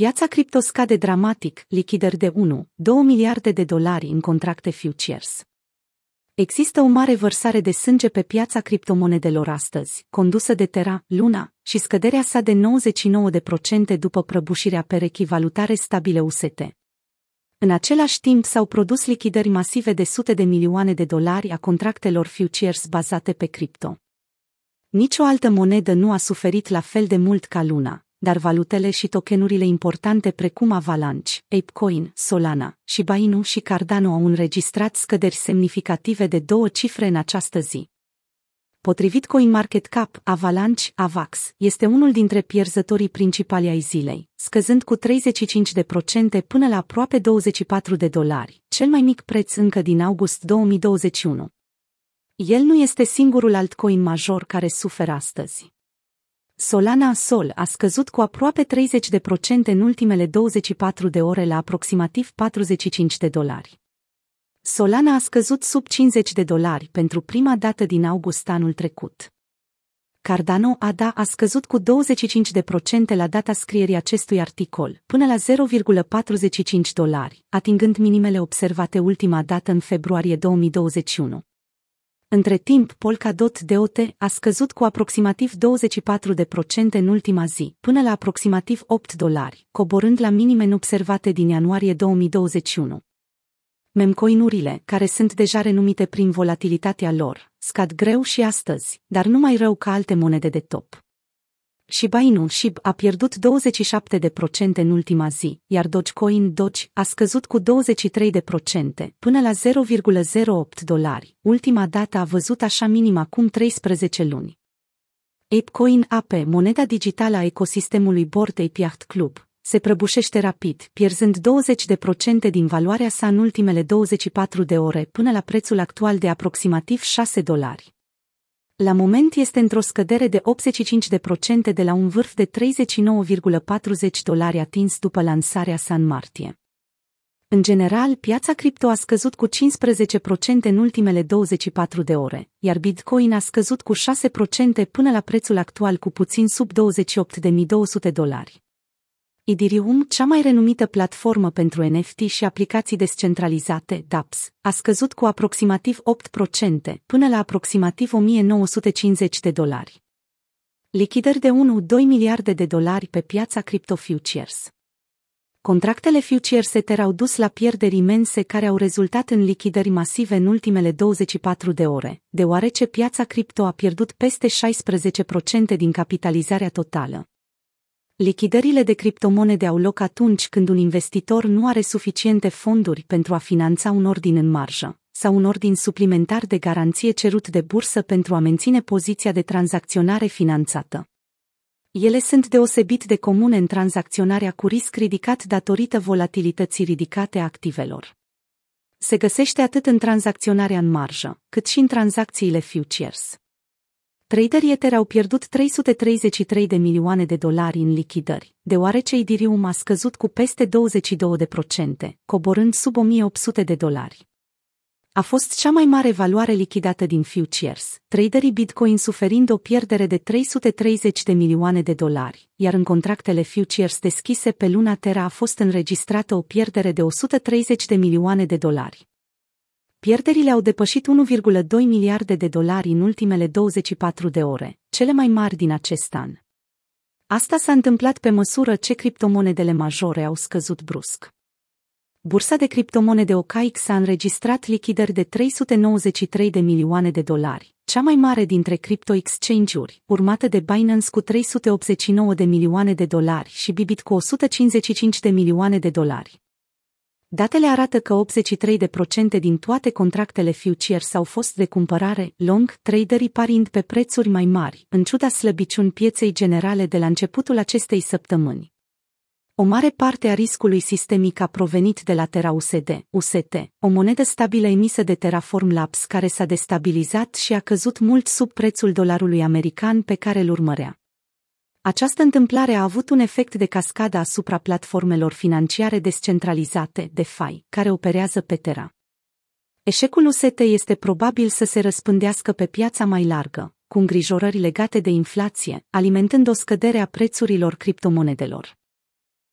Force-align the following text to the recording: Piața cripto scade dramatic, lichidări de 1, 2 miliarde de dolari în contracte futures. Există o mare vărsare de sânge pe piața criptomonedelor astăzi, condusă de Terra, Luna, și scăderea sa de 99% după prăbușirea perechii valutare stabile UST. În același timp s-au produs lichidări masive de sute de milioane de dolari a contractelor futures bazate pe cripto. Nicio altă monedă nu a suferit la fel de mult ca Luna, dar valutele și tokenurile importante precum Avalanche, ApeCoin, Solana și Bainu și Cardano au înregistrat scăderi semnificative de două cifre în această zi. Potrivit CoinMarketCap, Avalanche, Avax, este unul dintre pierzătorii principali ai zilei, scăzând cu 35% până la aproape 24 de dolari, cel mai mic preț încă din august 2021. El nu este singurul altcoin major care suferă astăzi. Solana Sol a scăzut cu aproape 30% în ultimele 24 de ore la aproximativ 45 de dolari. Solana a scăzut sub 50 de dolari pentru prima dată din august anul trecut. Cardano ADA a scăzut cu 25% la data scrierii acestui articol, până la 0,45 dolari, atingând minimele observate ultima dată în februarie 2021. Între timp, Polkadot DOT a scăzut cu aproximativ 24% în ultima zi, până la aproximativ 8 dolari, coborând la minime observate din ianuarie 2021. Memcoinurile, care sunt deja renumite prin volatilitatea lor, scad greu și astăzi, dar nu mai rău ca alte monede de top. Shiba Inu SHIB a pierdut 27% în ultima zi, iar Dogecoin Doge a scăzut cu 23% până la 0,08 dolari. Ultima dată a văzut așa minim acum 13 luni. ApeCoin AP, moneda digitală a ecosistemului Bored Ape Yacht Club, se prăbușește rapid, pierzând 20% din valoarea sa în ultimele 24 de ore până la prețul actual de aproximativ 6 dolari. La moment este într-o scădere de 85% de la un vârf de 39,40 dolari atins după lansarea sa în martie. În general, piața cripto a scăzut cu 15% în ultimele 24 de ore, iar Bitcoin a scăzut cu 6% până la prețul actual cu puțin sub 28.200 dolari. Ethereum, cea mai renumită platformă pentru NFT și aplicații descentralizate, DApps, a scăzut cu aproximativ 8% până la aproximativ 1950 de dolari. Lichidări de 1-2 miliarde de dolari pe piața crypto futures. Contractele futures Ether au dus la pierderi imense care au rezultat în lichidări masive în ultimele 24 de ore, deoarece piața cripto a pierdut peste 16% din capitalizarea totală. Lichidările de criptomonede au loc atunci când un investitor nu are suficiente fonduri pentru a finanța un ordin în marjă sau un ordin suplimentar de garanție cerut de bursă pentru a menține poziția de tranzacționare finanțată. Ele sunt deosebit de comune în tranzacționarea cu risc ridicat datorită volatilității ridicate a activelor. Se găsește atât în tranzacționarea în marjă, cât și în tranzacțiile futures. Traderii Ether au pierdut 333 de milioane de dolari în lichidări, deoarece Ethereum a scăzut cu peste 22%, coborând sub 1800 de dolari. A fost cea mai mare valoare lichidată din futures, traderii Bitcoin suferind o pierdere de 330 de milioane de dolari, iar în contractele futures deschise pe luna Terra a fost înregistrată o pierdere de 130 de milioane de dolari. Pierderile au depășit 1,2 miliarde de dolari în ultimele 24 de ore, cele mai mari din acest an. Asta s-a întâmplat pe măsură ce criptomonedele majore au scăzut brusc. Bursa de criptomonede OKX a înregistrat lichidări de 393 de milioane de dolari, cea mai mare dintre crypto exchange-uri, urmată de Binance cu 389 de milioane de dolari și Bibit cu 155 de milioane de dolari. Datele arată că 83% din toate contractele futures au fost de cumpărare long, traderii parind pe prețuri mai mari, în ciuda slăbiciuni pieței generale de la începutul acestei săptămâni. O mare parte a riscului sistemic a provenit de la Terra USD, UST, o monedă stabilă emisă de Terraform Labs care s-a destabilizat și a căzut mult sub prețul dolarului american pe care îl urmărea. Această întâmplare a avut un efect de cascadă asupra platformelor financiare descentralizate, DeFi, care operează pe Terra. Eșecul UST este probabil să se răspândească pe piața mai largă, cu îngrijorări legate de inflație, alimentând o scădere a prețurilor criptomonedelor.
Piața 0.00 0.26
cripto 0.26 0.60
scade 0.60 0.96
dramatic, 0.96 1.64
lichidări 1.68 2.16
de 2.16 2.28
1, 2.34 2.68
2 2.74 3.02
miliarde 3.02 3.52
de 3.52 3.64
dolari 3.64 4.06
în 4.06 4.20
contracte 4.20 4.70
futures. 4.70 5.44
Există 6.34 6.80
o 6.80 6.86
mare 6.86 7.14
vărsare 7.14 7.60
de 7.60 7.70
sânge 7.70 8.08
pe 8.08 8.22
piața 8.22 8.60
criptomonedelor 8.60 9.48
astăzi, 9.48 10.06
condusă 10.10 10.54
de 10.54 10.66
Terra, 10.66 11.04
Luna, 11.06 11.52
și 11.62 11.78
scăderea 11.78 12.22
sa 12.22 12.40
de 12.40 12.60
99% 13.94 13.98
după 13.98 14.22
prăbușirea 14.22 14.82
perechii 14.82 15.24
valutare 15.24 15.74
stabile 15.74 16.20
UST. 16.20 16.76
În 17.58 17.70
același 17.70 18.20
timp 18.20 18.44
s-au 18.44 18.66
produs 18.66 19.06
lichidări 19.06 19.48
masive 19.48 19.92
de 19.92 20.04
sute 20.04 20.34
de 20.34 20.44
milioane 20.44 20.94
de 20.94 21.04
dolari 21.04 21.50
a 21.50 21.56
contractelor 21.56 22.26
futures 22.26 22.86
bazate 22.86 23.32
pe 23.32 23.46
cripto. 23.46 23.98
Nicio 24.88 25.22
altă 25.22 25.50
monedă 25.50 25.92
nu 25.92 26.12
a 26.12 26.16
suferit 26.16 26.68
la 26.68 26.80
fel 26.80 27.06
de 27.06 27.16
mult 27.16 27.44
ca 27.44 27.62
Luna, 27.62 28.04
dar 28.24 28.36
valutele 28.38 28.90
și 28.90 29.08
tokenurile 29.08 29.64
importante 29.64 30.30
precum 30.30 30.72
Avalanche, 30.72 31.32
ApeCoin, 31.48 32.12
Solana 32.14 32.78
și 32.84 33.02
Bainu 33.02 33.42
și 33.42 33.60
Cardano 33.60 34.12
au 34.12 34.26
înregistrat 34.26 34.96
scăderi 34.96 35.34
semnificative 35.34 36.26
de 36.26 36.38
două 36.38 36.68
cifre 36.68 37.06
în 37.06 37.16
această 37.16 37.60
zi. 37.60 37.90
Potrivit 38.80 39.26
CoinMarketCap, 39.26 40.20
Avalanche, 40.22 40.90
Avax, 40.94 41.52
este 41.56 41.86
unul 41.86 42.12
dintre 42.12 42.40
pierzătorii 42.40 43.08
principali 43.08 43.68
ai 43.68 43.80
zilei, 43.80 44.28
scăzând 44.34 44.82
cu 44.82 44.96
35% 44.96 45.00
până 46.46 46.68
la 46.68 46.76
aproape 46.76 47.18
24 47.18 47.96
de 47.96 48.08
dolari, 48.08 48.62
cel 48.68 48.86
mai 48.86 49.00
mic 49.00 49.20
preț 49.20 49.54
încă 49.54 49.82
din 49.82 50.00
august 50.00 50.42
2021. 50.42 51.48
El 52.34 52.62
nu 52.62 52.74
este 52.74 53.04
singurul 53.04 53.54
altcoin 53.54 54.02
major 54.02 54.44
care 54.44 54.68
suferă 54.68 55.12
astăzi. 55.12 55.73
Solana 56.56 57.12
Sol 57.14 57.52
a 57.54 57.64
scăzut 57.64 58.08
cu 58.08 58.20
aproape 58.20 58.64
30% 58.64 58.66
în 59.64 59.80
ultimele 59.80 60.26
24 60.26 61.08
de 61.08 61.22
ore 61.22 61.44
la 61.44 61.56
aproximativ 61.56 62.30
45 62.30 63.16
de 63.16 63.28
dolari. 63.28 63.80
Solana 64.60 65.14
a 65.14 65.18
scăzut 65.18 65.62
sub 65.62 65.86
50 65.86 66.32
de 66.32 66.44
dolari 66.44 66.88
pentru 66.92 67.20
prima 67.20 67.56
dată 67.56 67.84
din 67.84 68.04
august 68.04 68.48
anul 68.48 68.72
trecut. 68.72 69.32
Cardano 70.20 70.76
ADA 70.78 71.10
a 71.10 71.24
scăzut 71.24 71.66
cu 71.66 71.78
25% 71.80 71.82
la 73.06 73.26
data 73.26 73.52
scrierii 73.52 73.94
acestui 73.94 74.40
articol, 74.40 75.02
până 75.06 75.26
la 75.26 75.36
0,45 75.36 76.92
dolari, 76.92 77.44
atingând 77.48 77.96
minimele 77.96 78.40
observate 78.40 78.98
ultima 78.98 79.42
dată 79.42 79.70
în 79.70 79.80
februarie 79.80 80.36
2021. 80.36 81.44
Între 82.34 82.56
timp, 82.56 82.92
Polkadot 82.92 83.60
DOT 83.60 83.98
a 84.18 84.26
scăzut 84.26 84.72
cu 84.72 84.84
aproximativ 84.84 85.52
24% 85.52 85.56
în 86.90 87.08
ultima 87.08 87.44
zi, 87.44 87.76
până 87.80 88.02
la 88.02 88.10
aproximativ 88.10 88.82
8 88.86 89.12
dolari, 89.12 89.66
coborând 89.70 90.20
la 90.20 90.30
minime 90.30 90.74
observate 90.74 91.30
din 91.30 91.48
ianuarie 91.48 91.94
2021. 91.94 93.00
Memcoinurile, 93.92 94.82
care 94.84 95.06
sunt 95.06 95.34
deja 95.34 95.60
renumite 95.60 96.06
prin 96.06 96.30
volatilitatea 96.30 97.12
lor, 97.12 97.52
scad 97.58 97.92
greu 97.92 98.22
și 98.22 98.42
astăzi, 98.42 99.00
dar 99.06 99.26
nu 99.26 99.38
mai 99.38 99.56
rău 99.56 99.74
ca 99.74 99.92
alte 99.92 100.14
monede 100.14 100.48
de 100.48 100.60
top. 100.60 101.03
Shiba 101.86 102.18
Inu 102.18 102.48
SHIB 102.48 102.78
a 102.82 102.92
pierdut 102.92 103.34
27% 103.34 103.38
în 104.74 104.90
ultima 104.90 105.28
zi, 105.28 105.60
iar 105.66 105.88
Dogecoin 105.88 106.54
Doge 106.54 106.86
a 106.92 107.02
scăzut 107.02 107.46
cu 107.46 107.60
23% 107.60 107.62
până 109.18 109.40
la 109.40 109.50
0,08 109.50 110.80
dolari. 110.84 111.36
Ultima 111.40 111.86
dată 111.86 112.18
a 112.18 112.24
văzut 112.24 112.62
așa 112.62 112.86
minim 112.86 113.16
acum 113.16 113.46
13 113.46 114.22
luni. 114.22 114.58
ApeCoin 115.48 116.04
AP, 116.08 116.32
moneda 116.44 116.84
digitală 116.84 117.36
a 117.36 117.44
ecosistemului 117.44 118.26
Bored 118.26 118.58
Ape 118.58 118.80
Yacht 118.80 119.02
Club, 119.02 119.48
se 119.60 119.78
prăbușește 119.78 120.38
rapid, 120.38 120.82
pierzând 120.92 121.36
20% 122.46 122.50
din 122.50 122.66
valoarea 122.66 123.08
sa 123.08 123.26
în 123.26 123.38
ultimele 123.38 123.82
24 123.82 124.62
de 124.62 124.78
ore 124.78 125.08
până 125.12 125.32
la 125.32 125.40
prețul 125.40 125.78
actual 125.78 126.18
de 126.18 126.28
aproximativ 126.28 127.00
6 127.00 127.40
dolari. 127.40 127.94
La 128.76 128.92
moment 128.92 129.34
este 129.34 129.58
într-o 129.58 129.80
scădere 129.80 130.28
de 130.28 130.42
85% 131.70 131.72
de 131.74 131.82
la 131.82 131.92
un 131.92 132.08
vârf 132.08 132.34
de 132.34 132.46
39,40 132.46 132.50
dolari 134.22 134.58
atins 134.58 134.98
după 134.98 135.22
lansarea 135.22 135.76
sa 135.76 135.94
în 135.94 136.06
martie. 136.06 136.58
În 137.48 137.62
general, 137.62 138.14
piața 138.14 138.52
cripto 138.52 138.88
a 138.88 138.94
scăzut 138.94 139.34
cu 139.34 139.46
15% 139.48 139.50
în 140.62 140.78
ultimele 140.78 141.22
24 141.22 142.02
de 142.02 142.16
ore, 142.16 142.50
iar 142.58 142.78
Bitcoin 142.78 143.32
a 143.32 143.38
scăzut 143.38 143.82
cu 143.82 143.94
6% 143.94 143.98
până 144.90 145.10
la 145.10 145.20
prețul 145.20 145.56
actual 145.56 145.96
cu 145.96 146.10
puțin 146.10 146.48
sub 146.48 146.70
28.200 148.08 148.12
dolari. 148.12 148.63
Ethereum, 149.46 150.02
cea 150.08 150.24
mai 150.24 150.42
renumită 150.42 150.86
platformă 150.86 151.50
pentru 151.50 151.84
NFT 151.84 152.18
și 152.18 152.44
aplicații 152.44 152.96
descentralizate, 152.96 154.04
DApps, 154.08 154.50
a 154.60 154.70
scăzut 154.70 155.12
cu 155.12 155.24
aproximativ 155.24 155.98
8% 156.90 156.94
până 157.06 157.28
la 157.28 157.36
aproximativ 157.36 158.12
1950 158.12 159.40
de 159.40 159.50
dolari. 159.50 160.02
Lichidări 160.90 161.38
de 161.38 161.48
1-2 161.48 161.52
miliarde 162.06 162.52
de 162.52 162.66
dolari 162.66 163.06
pe 163.06 163.20
piața 163.20 163.60
crypto 163.60 163.96
futures. 163.96 164.70
Contractele 165.60 166.20
futures 166.20 166.74
Ether 166.74 167.00
au 167.00 167.12
dus 167.12 167.36
la 167.36 167.48
pierderi 167.48 167.96
imense 167.96 168.42
care 168.42 168.66
au 168.66 168.76
rezultat 168.76 169.30
în 169.30 169.44
lichidări 169.44 169.88
masive 169.88 170.36
în 170.36 170.46
ultimele 170.46 170.92
24 170.92 171.72
de 171.72 171.86
ore, 171.86 172.22
deoarece 172.28 172.86
piața 172.86 173.24
cripto 173.24 173.64
a 173.64 173.72
pierdut 173.72 174.12
peste 174.12 174.46
16% 175.72 175.76
din 175.76 175.92
capitalizarea 175.92 176.68
totală. 176.68 177.28
Lichidările 178.16 178.82
de 178.82 178.92
criptomonede 178.92 179.66
au 179.66 179.78
loc 179.78 180.00
atunci 180.00 180.48
când 180.48 180.68
un 180.68 180.76
investitor 180.76 181.44
nu 181.44 181.66
are 181.66 181.80
suficiente 181.80 182.48
fonduri 182.48 183.02
pentru 183.06 183.34
a 183.34 183.38
finanța 183.38 183.90
un 183.90 184.04
ordin 184.04 184.36
în 184.36 184.50
marjă 184.50 184.98
sau 185.10 185.34
un 185.34 185.44
ordin 185.44 185.74
suplimentar 185.74 186.46
de 186.46 186.58
garanție 186.58 187.10
cerut 187.10 187.48
de 187.48 187.60
bursă 187.60 188.02
pentru 188.02 188.34
a 188.34 188.38
menține 188.38 188.80
poziția 188.80 189.32
de 189.32 189.42
tranzacționare 189.42 190.26
finanțată. 190.26 191.08
Ele 191.90 192.18
sunt 192.18 192.48
deosebit 192.48 193.04
de 193.04 193.16
comune 193.16 193.56
în 193.56 193.66
tranzacționarea 193.66 194.50
cu 194.50 194.66
risc 194.66 194.96
ridicat 194.96 195.44
datorită 195.44 196.00
volatilității 196.00 196.84
ridicate 196.84 197.38
a 197.38 197.44
activelor. 197.44 198.16
Se 198.98 199.16
găsește 199.16 199.62
atât 199.62 199.86
în 199.86 199.98
tranzacționarea 199.98 200.78
în 200.78 200.90
marjă, 200.90 201.40
cât 201.48 201.66
și 201.66 201.78
în 201.78 201.86
tranzacțiile 201.86 202.58
futures. 202.58 203.38
Traderii 204.26 204.72
Ether 204.72 204.94
au 204.94 205.04
pierdut 205.04 205.46
333 205.46 206.66
de 206.66 206.76
milioane 206.76 207.24
de 207.24 207.36
dolari 207.36 207.78
în 207.78 207.92
lichidări, 207.92 208.54
deoarece 208.62 209.16
Ethereum 209.16 209.64
a 209.64 209.72
scăzut 209.72 210.16
cu 210.16 210.28
peste 210.28 210.66
22%, 210.66 210.68
coborând 212.24 212.74
sub 212.74 212.96
1800 212.96 213.62
de 213.62 213.74
dolari. 213.74 214.28
A 215.12 215.20
fost 215.20 215.58
cea 215.58 215.70
mai 215.70 215.84
mare 215.84 216.12
valoare 216.12 216.52
lichidată 216.52 217.06
din 217.06 217.22
futures, 217.22 218.00
traderii 218.08 218.52
Bitcoin 218.52 218.98
suferind 218.98 219.50
o 219.50 219.56
pierdere 219.56 220.06
de 220.06 220.18
330 220.18 221.22
de 221.22 221.32
milioane 221.32 221.82
de 221.82 221.94
dolari, 221.94 222.48
iar 222.54 222.74
în 222.74 222.82
contractele 222.82 223.42
futures 223.42 223.98
deschise 223.98 224.52
pe 224.52 224.68
luna 224.68 224.94
Terra 224.94 225.22
a 225.22 225.28
fost 225.28 225.58
înregistrată 225.58 226.34
o 226.34 226.42
pierdere 226.42 226.92
de 226.92 227.02
130 227.02 227.86
de 227.86 227.94
milioane 227.94 228.44
de 228.44 228.56
dolari. 228.56 229.08
Pierderile 230.04 230.50
au 230.50 230.60
depășit 230.60 231.06
1,2 231.06 231.66
miliarde 231.70 232.34
de 232.34 232.48
dolari 232.48 232.88
în 232.88 233.00
ultimele 233.00 233.46
24 233.46 234.28
de 234.28 234.42
ore, 234.42 234.78
cele 234.88 235.12
mai 235.12 235.28
mari 235.28 235.56
din 235.56 235.70
acest 235.70 236.14
an. 236.14 236.30
Asta 237.26 237.56
s-a 237.56 237.72
întâmplat 237.72 238.18
pe 238.18 238.30
măsură 238.30 238.76
ce 238.76 238.94
criptomonedele 238.94 239.72
majore 239.72 240.24
au 240.24 240.34
scăzut 240.34 240.82
brusc. 240.82 241.34
Bursa 242.20 242.56
de 242.56 242.66
criptomonede 242.66 243.34
OKX 243.34 243.88
a 243.88 243.96
înregistrat 243.96 244.66
lichidări 244.66 245.12
de 245.12 245.24
393 245.24 246.50
de 246.50 246.60
milioane 246.60 247.10
de 247.10 247.22
dolari, 247.22 247.74
cea 247.84 248.00
mai 248.00 248.14
mare 248.14 248.44
dintre 248.44 248.76
crypto 248.76 249.12
exchange-uri, 249.12 250.02
urmată 250.06 250.48
de 250.48 250.60
Binance 250.60 251.10
cu 251.10 251.20
389 251.20 252.34
de 252.34 252.44
milioane 252.44 252.94
de 252.94 253.06
dolari 253.06 253.50
și 253.50 253.72
Bibit 253.72 254.02
cu 254.02 254.14
155 254.14 255.20
de 255.20 255.28
milioane 255.28 255.78
de 255.78 255.90
dolari. 255.90 256.43
Datele 257.34 257.66
arată 257.66 258.00
că 258.00 258.24
83% 259.36 259.38
din 259.38 259.58
toate 259.58 259.90
contractele 259.90 260.50
futures 260.50 261.14
au 261.14 261.24
fost 261.24 261.54
de 261.54 261.66
cumpărare 261.66 262.34
long, 262.36 262.74
traderii 262.82 263.30
parind 263.30 263.68
pe 263.68 263.82
prețuri 263.82 264.28
mai 264.28 264.44
mari, 264.44 264.86
în 264.88 265.04
ciuda 265.04 265.28
slăbiciuni 265.28 265.90
pieței 265.90 266.32
generale 266.32 266.86
de 266.86 266.98
la 266.98 267.06
începutul 267.06 267.58
acestei 267.58 268.00
săptămâni. 268.00 268.72
O 269.54 269.62
mare 269.62 269.90
parte 269.90 270.28
a 270.28 270.34
riscului 270.34 270.80
sistemic 270.80 271.40
a 271.40 271.46
provenit 271.46 272.02
de 272.02 272.12
la 272.12 272.26
Terra 272.26 272.52
USD, 272.52 273.06
UST, 273.10 273.54
o 273.78 273.88
monedă 273.88 274.22
stabilă 274.22 274.66
emisă 274.66 275.02
de 275.02 275.14
Terraform 275.14 275.70
Labs 275.70 276.04
care 276.04 276.26
s-a 276.26 276.44
destabilizat 276.44 277.34
și 277.34 277.52
a 277.52 277.60
căzut 277.60 277.98
mult 277.98 278.26
sub 278.26 278.52
prețul 278.52 278.92
dolarului 278.92 279.42
american 279.42 280.02
pe 280.02 280.14
care 280.14 280.40
îl 280.40 280.50
urmărea. 280.50 281.03
Această 281.86 282.22
întâmplare 282.22 282.74
a 282.74 282.82
avut 282.82 283.10
un 283.10 283.18
efect 283.18 283.54
de 283.54 283.66
cascadă 283.66 284.18
asupra 284.18 284.58
platformelor 284.58 285.32
financiare 285.32 285.98
descentralizate, 285.98 287.10
DeFi, 287.12 287.64
care 287.68 287.90
operează 287.90 288.40
pe 288.40 288.56
Terra. 288.56 288.94
Eșecul 289.82 290.26
UST 290.26 290.58
este 290.58 290.94
probabil 290.94 291.48
să 291.48 291.64
se 291.64 291.80
răspândească 291.80 292.52
pe 292.52 292.66
piața 292.66 293.04
mai 293.04 293.24
largă, 293.24 293.74
cu 293.86 293.98
îngrijorări 293.98 294.58
legate 294.58 295.00
de 295.00 295.10
inflație, 295.10 295.86
alimentând 295.90 296.48
o 296.48 296.52
scădere 296.52 296.98
a 296.98 297.06
prețurilor 297.06 297.74
criptomonedelor. 297.74 298.76